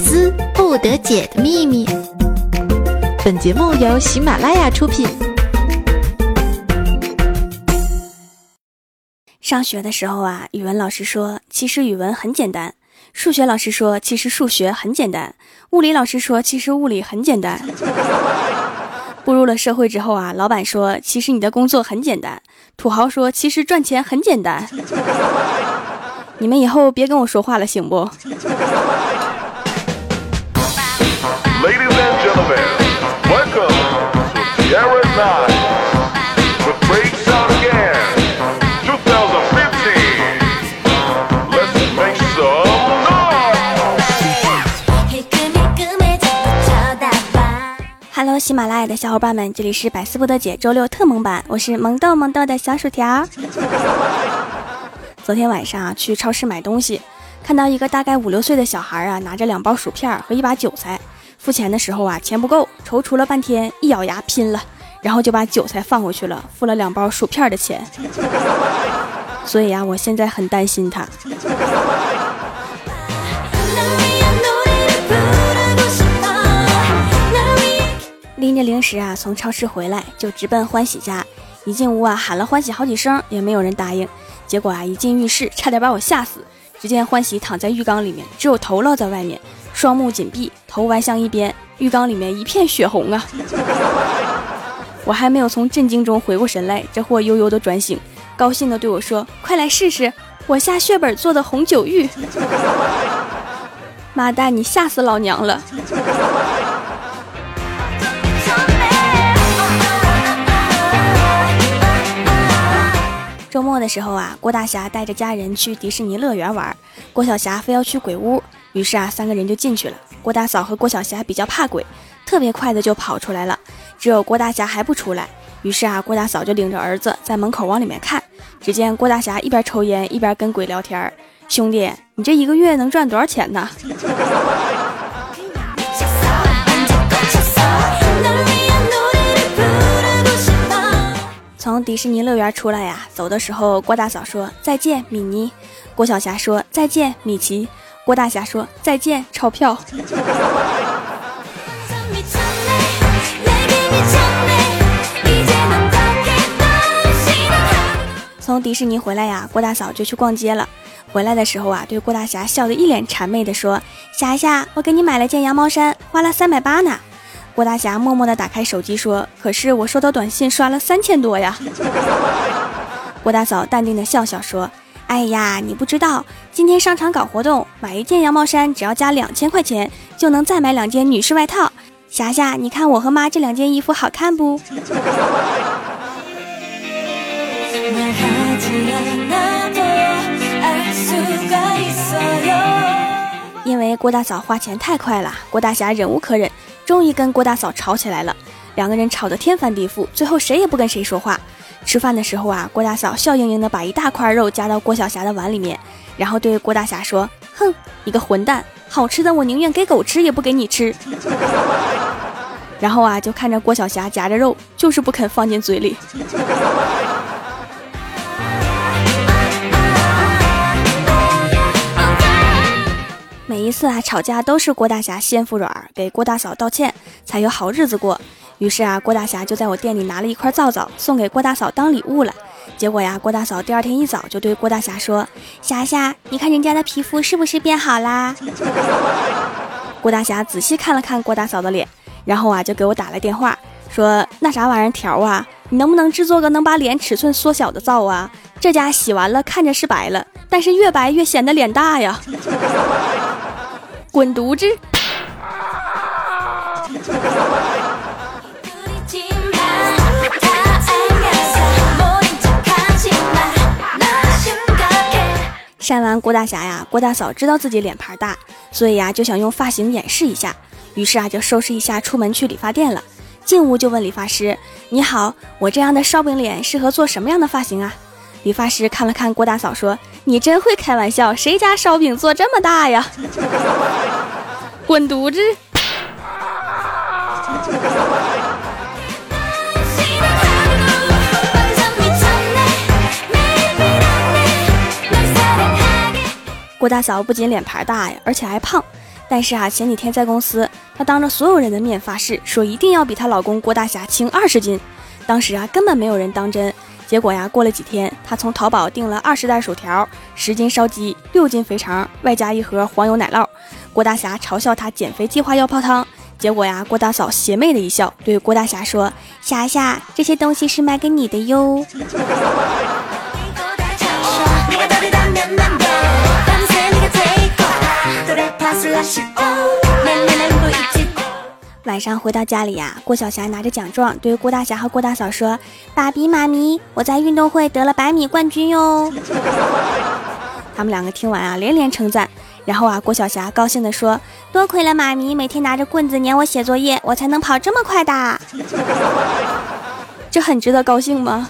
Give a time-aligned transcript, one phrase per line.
[0.00, 1.86] 思不得解的秘密。
[3.22, 5.06] 本节目由喜马拉雅出品。
[9.40, 12.70] 上学的时候啊，语文老师说，其实语文很简单；
[13.12, 15.34] 数学老师说，其实数学很简单；
[15.70, 17.60] 物理老师说，其实物理很简单。
[19.24, 22.38] 步入了社会之后啊，老板说，其实你的工作很简单；
[22.78, 24.66] 土豪说，其实赚钱很简单。
[26.38, 28.08] 你们以后别跟我说话了，行不
[31.62, 32.56] Ladies and gentlemen,
[33.28, 33.68] welcome
[34.32, 35.52] to Tierra Nine
[36.64, 38.00] The great sound again.
[38.86, 38.96] 2015.
[41.52, 42.64] Let's make some
[43.04, 43.60] noise.
[48.14, 53.26] Hello，喜马拉雅的小伙伴们，这里是百思不得姐周六特萌版，我是萌豆萌豆的小薯条。
[55.22, 57.02] 昨天晚上啊，去超市买东西，
[57.44, 60.98] 看到一个大概五六岁的小孩啊，拿着两包薯片和一把韭菜，
[61.40, 64.62] 付钱的时候啊，钱不够，踌躇了半天，一咬牙拼了，
[65.00, 67.82] 然后就把韭菜放回去了，付了两包薯片的钱。
[69.46, 71.08] 所以啊，我现在很担心他。
[78.36, 81.24] 拎着零食啊，从超市回来就直奔欢喜家，
[81.64, 84.06] 一进屋啊，喊了欢喜好几声，也没有人答应。
[84.46, 86.44] 结果啊，一进浴室，差点把我吓死。
[86.78, 89.38] 只见欢喜躺在浴缸里面，只有头露在外面，
[89.80, 93.26] 双目紧闭，头歪向一边，浴缸里面一片血红啊！
[95.06, 97.98] 我还没有从震惊中回过神来，这货悠悠的转醒，
[98.36, 100.12] 高兴的对我说：“快来试试
[100.46, 102.06] 我下血本做的红酒浴。
[104.12, 105.58] ”妈蛋，你吓死老娘了！
[113.48, 116.76] 周末的时候啊，郭大侠带着家人去迪士尼乐园玩，
[117.14, 119.96] 郭晓霞非要去鬼屋，于是啊，三个人就进去了。
[120.22, 121.84] 郭大嫂和郭晓霞比较怕鬼，
[122.24, 123.58] 特别快的就跑出来了，
[123.98, 125.28] 只有郭大侠还不出来。
[125.62, 128.22] 于是啊，郭大嫂就领着儿子在门口往里面看，
[128.60, 131.12] 只见郭大侠一边抽烟一边跟鬼聊天
[131.48, 133.68] 兄弟，你这一个月能赚多少钱呢？
[141.58, 145.52] 从迪士尼乐园出来呀，走的时候，郭大嫂说再见米妮，
[145.94, 147.68] 郭晓霞说再见米奇，
[148.04, 149.78] 郭大侠说再见钞票。
[158.40, 160.68] 从迪士尼回来呀，郭大嫂就去逛街了。
[161.12, 163.80] 回来的时候啊，对郭大侠笑得一脸谄媚的说
[164.18, 166.98] ：“霞霞，我给你买了件羊毛衫，花了三百八呢。”
[167.54, 171.56] 郭大侠默默的打开手机说：“可是我收到短信刷了三千多呀。
[173.22, 174.70] ”郭大嫂淡定的笑笑说
[175.10, 181.72] ：“哎呀，你不知道，今天商场搞活动，买一件羊毛衫只要加两千块钱，就能再买两件女士外套。
[182.08, 184.60] 霞霞，你看我和妈这两件衣服好看不？”
[193.64, 196.48] 因为郭大嫂花钱太快了，郭大侠忍无可忍。
[196.86, 198.34] 终于跟郭大嫂吵起来了，
[198.74, 201.38] 两个人吵得天翻地覆，最后谁也不跟谁说话。
[201.84, 205.78] 吃饭的时候啊，郭大嫂笑盈盈的把一大块肉夹到郭小霞的碗里面，
[206.16, 210.94] 然后对郭大侠说：“哼，你个混蛋，好吃的我宁愿给狗吃也不给你吃。
[212.78, 215.96] ”然后啊，就看着郭小霞夹着肉，就是不肯放进嘴里。
[223.50, 226.94] 每一次啊吵架都是郭大侠先服软，给郭大嫂道歉，
[227.24, 228.20] 才有好日子过。
[228.58, 232.32] 于是啊，郭大侠就在我店里拿了一块皂皂送给郭大嫂当礼物了。
[232.76, 235.26] 结果呀，郭大嫂第二天一早就对郭大侠说
[235.60, 238.36] ：“侠侠，你看人家的皮肤是不是变好啦？”
[240.00, 241.88] 郭大侠仔细看了看郭大嫂的脸，
[242.24, 243.58] 然后啊就给我打了电话，
[243.90, 248.30] 说：“那啥玩意儿条啊，你能不能制作个能把脸尺寸缩小的皂啊？
[248.60, 252.20] 这家洗完了看着是白了，但是越白越显得脸大呀。”
[254.12, 254.66] 滚犊子！
[265.78, 268.36] 删完郭大侠呀，郭大嫂知道自己脸盘大，
[268.72, 270.54] 所以呀就想用发型掩饰一下，
[270.94, 273.02] 于是啊就收拾一下出门去理发店了。
[273.44, 274.58] 进屋就问理发师
[274.90, 277.94] ：“你好，我这样的烧饼脸适合做什么样的发型啊？”
[278.42, 283.06] 理发师看了看郭大嫂，说：“你真会开玩笑，谁家烧饼做这么大呀？”
[284.86, 285.40] 滚犊子！
[296.78, 298.82] 郭大嫂不仅脸盘大呀，而且还胖。
[299.28, 304.80] 但是啊，前几天在公司，她当着所有人的面发誓，说一定要比她老公郭大侠轻二十斤。
[305.26, 306.72] 当时啊，根本没有人当真。
[307.10, 313.44] 结果呀，过了几天，她从淘宝订了二十袋薯条、十斤烧鸡、六斤肥肠，外加一盒黄油奶酪。
[313.92, 316.06] 郭大侠嘲笑她减肥计划要泡汤。
[316.38, 319.12] 结果呀，郭大嫂邪魅的一笑，对郭大侠说
[319.42, 321.84] ：“侠侠，这些东西是买给你的哟。”
[331.84, 335.58] 晚上回到家里呀，郭晓霞拿着奖状对郭大侠和郭大嫂说
[335.94, 339.10] ：“爸比妈咪，我在运动会得了百米冠军哟。
[340.76, 342.28] ”他们两个听完啊，连连称赞。
[342.66, 344.20] 然后啊，郭晓霞高兴地说
[344.52, 348.40] ：“多亏了妈咪每天拿着棍子撵我写作业，我才能跑这么快的。
[350.30, 351.48] 这很值得高兴吗？”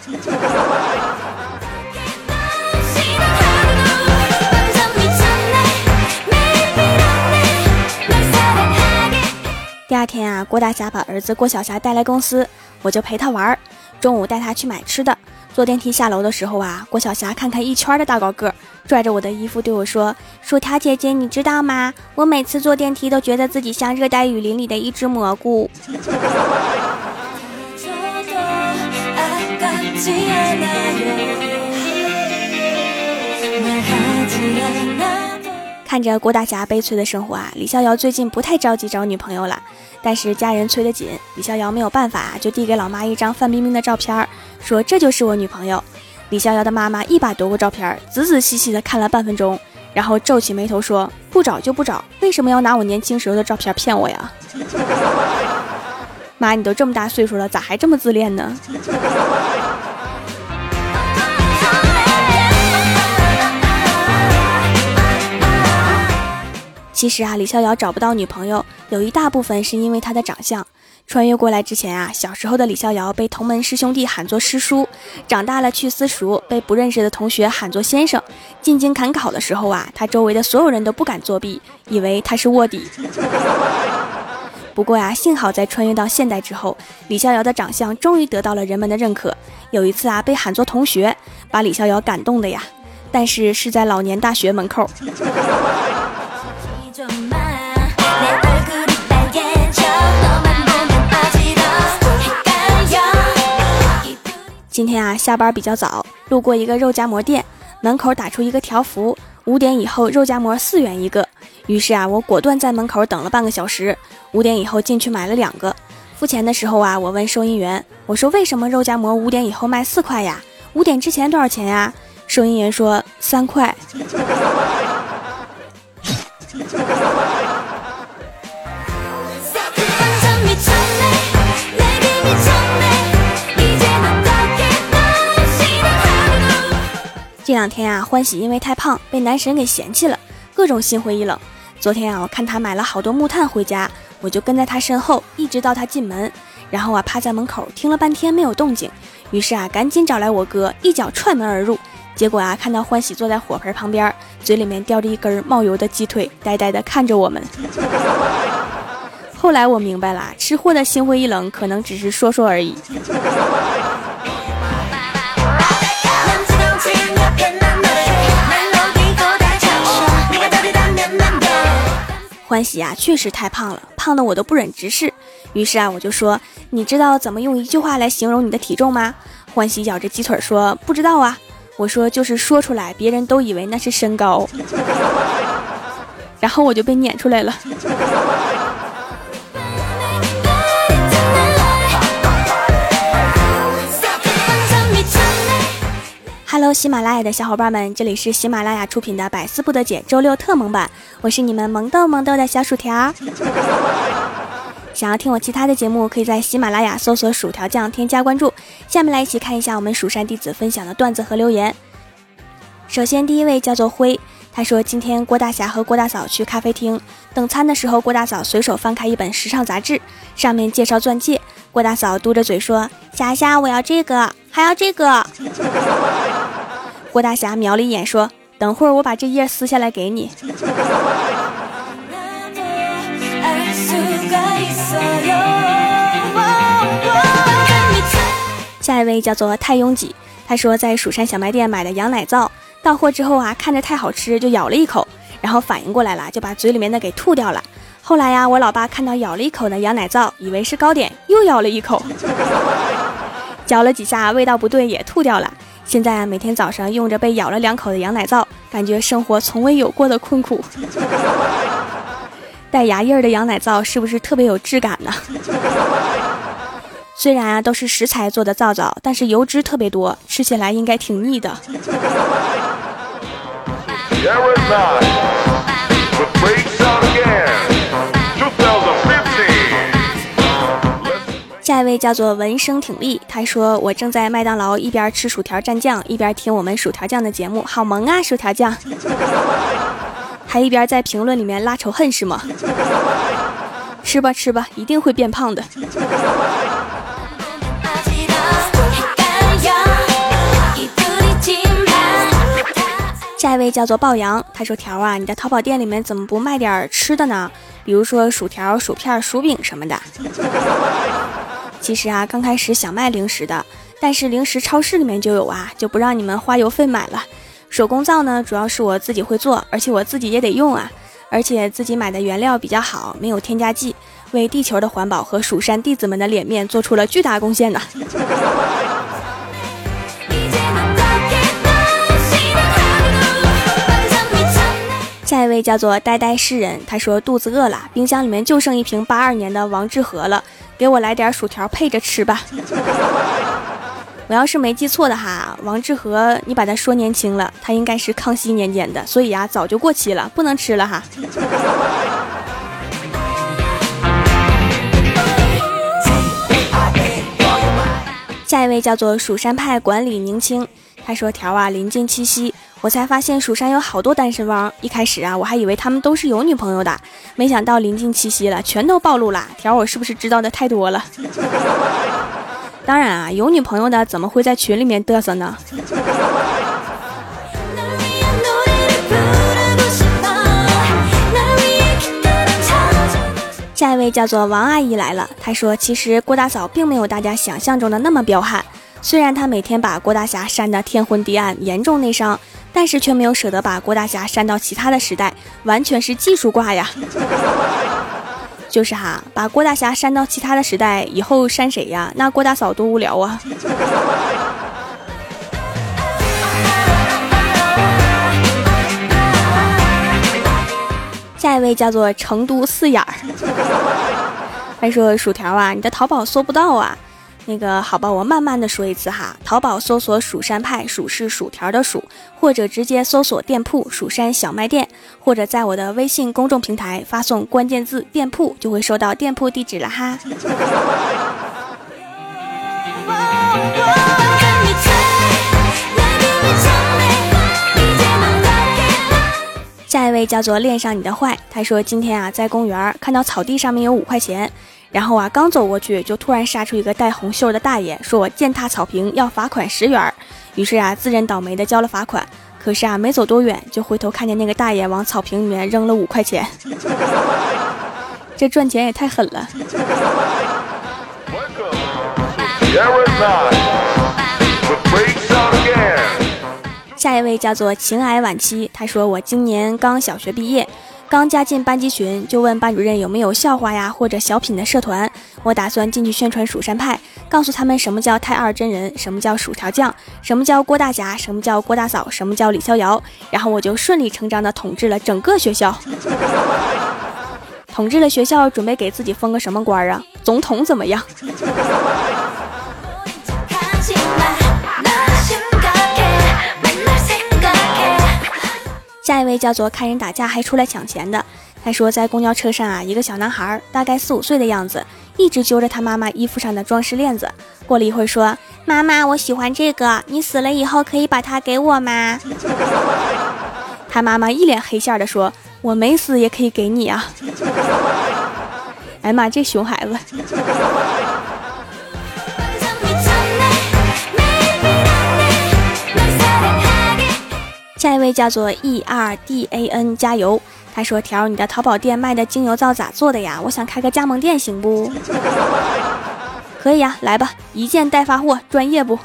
[10.44, 12.48] 郭大侠把儿子郭晓霞带来公司，
[12.82, 13.58] 我就陪他玩儿。
[14.00, 15.16] 中午带他去买吃的。
[15.52, 18.54] 坐电梯下楼的时候啊，郭晓霞看看一圈的大高个，
[18.86, 21.92] 拽着我的衣服对我说：“薯条姐姐，你知道吗？
[22.14, 25.68] 我每次坐电梯都觉得自己像热带雨林里的一只蘑菇。
[35.90, 39.60] ”看着郭大侠悲催的生活啊，李逍遥最近不太着急找女朋友了。
[40.00, 44.24] 但是家人催得紧，李逍遥没有办法，就递给老妈一张范冰冰的照片，
[44.62, 45.82] 说这就是我女朋友。
[46.28, 49.58] 李逍遥的妈妈一把夺过照片，仔仔细细的看了半分钟，
[49.92, 54.32] 然后皱起眉头说：“不找就不找，为什么要拿我年轻时候的照片骗我呀？”
[56.38, 58.56] 妈，你都这么大岁数了，咋还这么自恋呢？
[67.00, 70.66] 其实啊，李逍遥找不到女朋友，有一大部分是因为他的长相。
[71.06, 74.86] 穿越过来之前啊，小时候的李逍遥被同门师兄弟喊作师叔，
[75.26, 78.22] 长大了去私塾，被不认识的同学喊作先生。
[78.60, 81.58] 进京赶考的时候啊，他周围的所有人都不敢作弊，
[81.88, 82.86] 以为他是卧底。
[84.74, 86.76] 不过呀，幸好在穿越到现代之后，
[87.08, 89.34] 李逍遥的长相终于得到了人们的认可。
[89.70, 91.16] 有一次啊，被喊作同学，
[91.50, 92.62] 把李逍遥感动的呀。
[93.10, 94.86] 但是是在老年大学门口。
[104.70, 107.44] 今天啊，下班比较早，路过一个肉夹馍店，
[107.80, 111.26] 门口打出一个条幅：五点以后肉夹馍四元一个。
[111.66, 113.98] 于是啊，我果断在门口等了半个小时，
[114.30, 115.74] 五点以后进去买了两个。
[116.16, 120.40] 付钱的时候啊，我问收银员：“我说为什么肉夹馍五点以后卖四块呀？
[120.74, 121.92] 五点之前多少钱呀？”
[122.28, 123.74] 收银员说：“三块。
[137.50, 140.16] ”这两天啊，欢喜因为太胖被男神给嫌弃了，
[140.54, 141.36] 各种心灰意冷。
[141.80, 146.30] 昨天啊，我看他买了好多木炭回家，我就跟在他身后，一直到他进门，
[146.70, 148.88] 然后啊，趴在门口听了半天没有动静，
[149.32, 151.76] 于是啊，赶紧找来我哥，一脚踹门而入。
[152.14, 154.14] 结果啊，看到欢喜坐在火盆旁边，
[154.44, 157.42] 嘴里面叼着一根冒油的鸡腿，呆呆的看着我们。
[159.36, 162.76] 后来我明白了，吃货的心灰意冷可能只是说说而已。
[172.50, 175.14] 欢喜啊，确实太胖了，胖的我都不忍直视。
[175.52, 176.40] 于是啊，我就说
[176.70, 179.14] ：“你知道怎么用一句话来形容你的体重吗？”
[179.54, 181.38] 欢喜咬着鸡腿说：“不知道啊。”
[181.78, 184.48] 我说：“就是说出来，别人都以为那是身高。
[186.40, 187.54] ”然后我就被撵出来了。
[196.60, 200.90] Hello，喜马拉雅的小伙伴们，这里是喜马拉雅出品的《百思不得解》周六特萌版，
[201.22, 203.14] 我是你们萌豆萌豆的小薯条。
[204.92, 208.52] 想要听我其他的节目，可以在喜马拉雅搜索“薯条酱”添加关注。
[208.86, 211.74] 下面来一起看一下我们蜀山弟子分享的段子和留言。
[212.88, 214.20] 首先，第一位叫做灰，
[214.52, 217.00] 他说今天郭大侠和郭大嫂去咖啡厅
[217.32, 220.00] 等餐的时候，郭大嫂随手翻开一本时尚杂志，
[220.34, 221.40] 上面介绍钻戒。
[221.72, 225.24] 郭大嫂嘟着嘴说：“霞霞，我要这个， 还要这个。
[227.12, 230.30] ”郭大侠瞄了一眼，说：“等会儿我把这页撕下来给你。
[238.80, 240.14] ”下一位叫做太拥挤，
[240.50, 242.50] 他说在蜀山小卖店买的羊奶皂，
[242.82, 245.06] 到货之后啊，看着太好吃，就咬了一口，
[245.40, 247.62] 然后反应过来了，就把嘴里面的给吐掉了。
[248.02, 252.02] 后来呀，我老爸看到咬了一口的羊奶皂，以为是糕点，又咬了一口，
[253.64, 255.48] 嚼了几下，味道不对，也吐掉了。
[255.84, 260.60] 现在啊，每天早上用着被咬了两口的羊奶皂，感觉生活从未有过的困苦。
[262.72, 265.12] 带牙印儿的羊奶皂是不是特别有质感呢？
[267.22, 271.54] 虽然啊都是食材做的皂皂，但是油脂特别多，吃起来应该挺腻的。
[281.60, 288.74] 下一位叫做闻声挺立，他说我正在麦当劳一边吃薯条蘸酱，一边听我们薯条酱的节目，好萌啊薯条酱，
[290.46, 292.40] 还一边在评论里面拉仇恨是吗？
[294.02, 295.62] 吃吧吃吧，一定会变胖的。
[303.40, 307.50] 下一位叫做龅羊，他说条啊，你的淘宝店里面怎么不卖点吃的呢？
[307.86, 309.98] 比如说薯条、薯片、薯饼什么的。
[311.80, 313.64] 其实啊，刚开始想卖零食的，
[313.98, 317.24] 但是零食超市里面就有啊，就不让你们花邮费买了。
[317.70, 320.92] 手工皂呢，主要是我自己会做，而且我自己也得用啊，
[321.30, 323.96] 而且自己买的原料比较好，没有添加剂，
[324.32, 327.80] 为地球的环保和蜀山弟子们的脸面做出了巨大贡献呢。
[335.62, 340.42] 叫做呆呆诗人，他说肚子饿了，冰箱里面就剩一瓶八二年的王致和了，
[340.78, 342.42] 给我来点薯条配着吃吧。
[344.28, 351.02] 我要是没记错的哈，王致和你把他说年轻了，他应该是康熙年间的，所以啊早就过期了，不能吃了哈。
[358.46, 360.66] 下一位叫做蜀山派管理宁青，
[361.10, 362.54] 他说条啊临近七夕。
[362.82, 366.96] 我才发现蜀山有好多单身汪，一开始啊，我还以为他们都是有女朋友的，
[367.34, 369.44] 没想到临近七夕了，全都暴露了。
[369.58, 371.04] 条，我是不是知道的太多了？
[372.86, 375.56] 当然啊，有女朋友的怎么会在群里面嘚瑟呢？
[383.74, 388.64] 下一位叫做王阿姨来了，她说，其实郭大嫂并没有大家想象中的那么彪悍，
[389.02, 392.38] 虽然他每天把郭大侠扇得天昏地暗，严重内伤。
[392.72, 396.88] 但是却没有舍得把郭大侠删到其他的时代，完全是技术挂呀！
[398.70, 402.12] 就是哈，把郭大侠删到其他的时代以后删谁呀？
[402.14, 403.40] 那郭大嫂多无聊啊！
[411.36, 413.12] 下一位叫做成都四眼儿，
[414.80, 416.96] 他说：“薯条啊，你的淘宝搜不到啊。”
[417.46, 419.36] 那个好吧，我慢慢的说一次哈。
[419.44, 422.04] 淘宝搜索“蜀山派”，蜀是薯条的蜀，
[422.38, 424.86] 或者直接搜索店铺“蜀山小卖店”，
[425.18, 430.18] 或者在我的微信公众平台发送关键字“店铺”，就会收到店铺地址了哈。
[439.88, 444.48] 下一位叫做恋上你的坏，他说今天啊在公园看到草地上面有五块钱。
[444.90, 450.12] 然后啊，刚走过去，就突然杀出一个戴红袖的大爷，说我践踏草坪要罚款十元。
[450.56, 452.26] 于是啊，自认倒霉的交了罚款。
[452.62, 456.44] 可是啊，没走多远，就回头看见那个大爷往草坪里面扔了五块钱。
[458.36, 459.48] 这赚钱也太狠了。
[466.96, 470.68] 下一位叫做情癌晚期，他说我今年刚小学毕业。
[471.10, 475.10] 刚加进班级群，就问班主任有没有笑话呀或者小品的社团。
[475.42, 476.96] 我打算进去宣传蜀山派，
[477.28, 483.02] 告诉他们什么叫太二真人，什么叫薯条酱，什么叫郭大侠，什么叫郭大嫂，什么叫李逍遥。
[483.28, 485.76] 然后我就顺理成章的统治了整个学校。
[487.66, 490.00] 统治了学校，准备给自己封个什么官啊？
[490.22, 491.02] 总统怎么样？
[499.02, 501.24] 下一位叫做看人打架还出来抢钱的，
[501.64, 504.84] 他说在公交车上啊，一个小男孩大概四五岁的样子，
[505.16, 507.28] 一直揪着他妈妈衣服上的装饰链子。
[507.66, 512.18] 过了一会儿说：“妈妈，我喜欢这个，你死了以后可以把它给我吗？”
[513.88, 517.04] 他妈妈一脸黑线的说：“我没死也可以给你啊！”
[519.02, 519.96] 哎呀妈，这熊孩子。
[527.80, 530.38] 下一位叫做 E R D A N 加油，
[530.74, 533.40] 他说：“条，你的淘宝店卖的精油皂咋做的呀？
[533.42, 534.92] 我想开个加盟店，行不？
[536.62, 538.98] 可以呀，来吧，一件代发货，专业不？”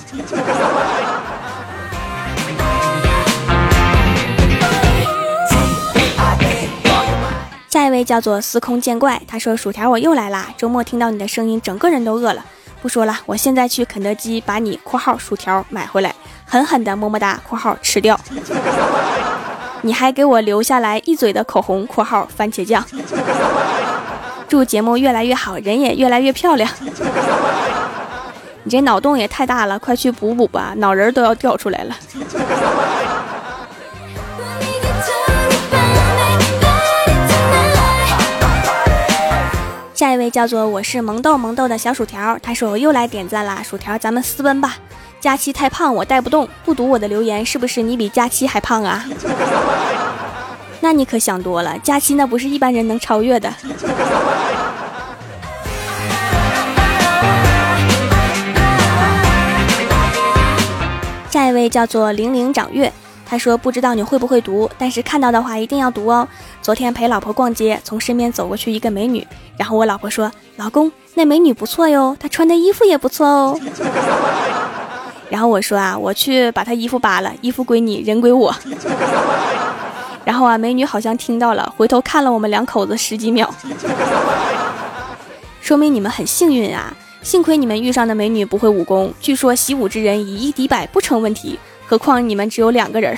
[7.70, 10.48] 下一位叫做司空见怪，他说：“薯条我又来啦！
[10.58, 12.44] 周末听到你的声音，整个人都饿了。
[12.82, 16.14] 不说了，我现在去肯德基把你（括号薯条）买回来，
[16.46, 18.20] 狠狠的么么哒（括号吃掉）。
[19.82, 22.86] 你还给我留下来一嘴的口红（括号番茄酱）。
[24.48, 26.70] 祝节目越来越好，人也越来越漂亮。
[28.64, 31.96] 你这脑洞也太大了，快去补补吧，脑仁都要掉出来了。”
[39.96, 44.76] 下一位叫做我是萌豆萌豆的小薯条，他说我又来点赞啦，薯条咱们私奔吧。
[45.22, 49.06] 佳期太胖我带不动，不读我的留言是不是你比佳期还胖啊？
[50.82, 53.50] 那你可想多了，佳期那不是一般人能超越的。
[61.30, 62.92] 下一位叫做零零掌月。
[63.26, 66.28] 他说：“不知道你会不会读，但是看到的话一定要读哦。”
[66.62, 69.26] 昨天陪老婆逛街，从身边走过去一个美女，
[69.58, 73.60] 然后我老婆说：“老公，那美女不错哟， 她穿的衣服也不错哦。
[75.30, 78.56] ”然后我说：“啊，我去把她衣服扒了，衣服归你，人归我。
[80.24, 83.54] ”然后啊，美女好像听到了，回头看了我们两口子十几秒，
[85.62, 86.96] 说明你们很幸运啊！
[87.24, 91.58] 幸亏你们遇上的美女不会武功，据说习武之人以一敌百不成问题。
[91.86, 93.18] 何况你们只有两个人。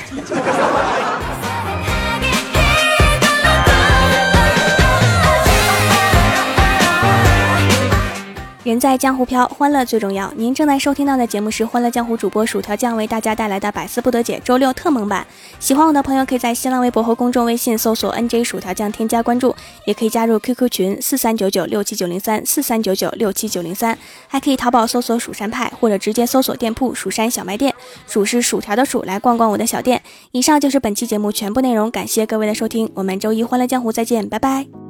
[8.67, 10.29] 人在江湖飘，欢乐最重要。
[10.36, 15.25] 您正在收听到的节目是《欢乐江湖》主播薯条酱为大家带来的百思不得解周六特蒙版。
[15.57, 19.55] 喜欢我的朋友可以在新浪微博和公众微信搜索 “nj 薯条酱”添加关注，
[19.86, 23.97] 也可以加入 QQ 群四三九九六七九零三四三九九六七九零三，
[24.27, 27.74] 还可以淘宝搜索“蜀山派”或者直接搜索店铺“蜀山小卖店”，
[28.05, 30.01] 薯是薯条的薯，来逛逛我的小店。
[30.31, 34.87] 以上就是本期节目全部内容，感谢各位的收听，我们周一《欢乐江湖》再见，拜拜。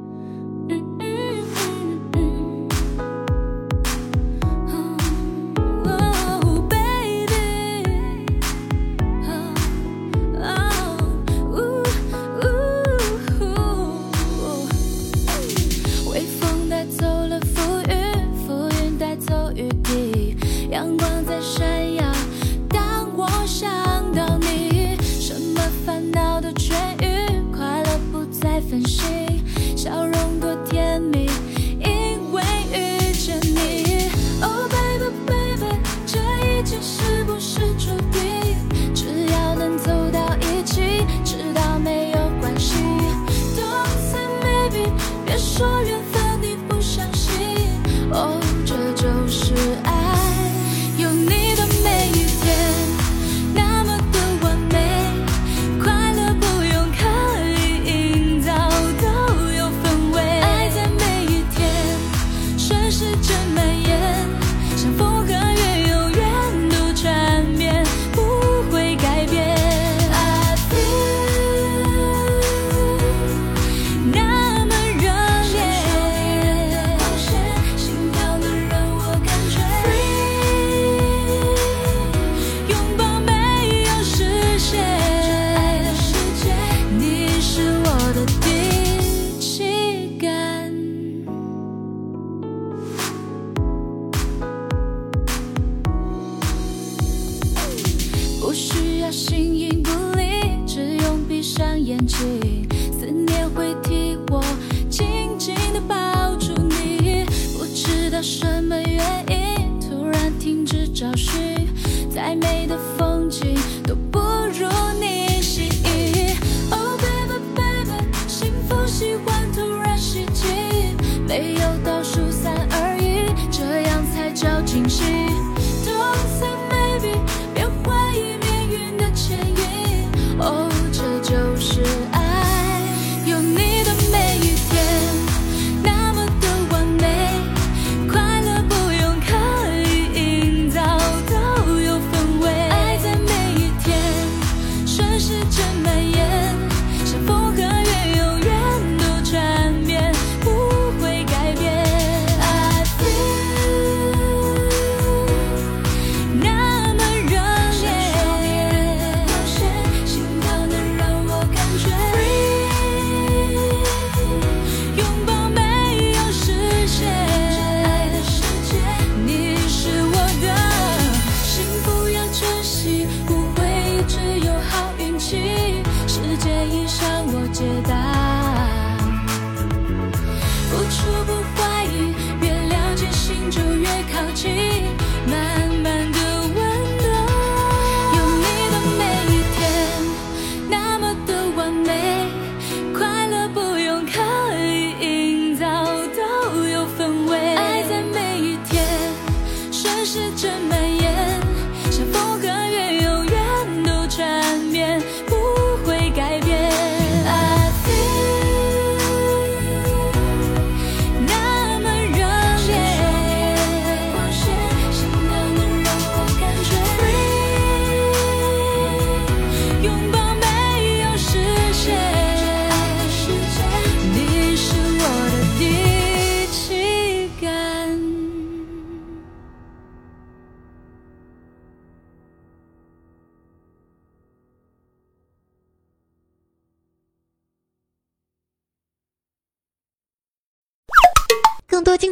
[102.08, 102.67] change.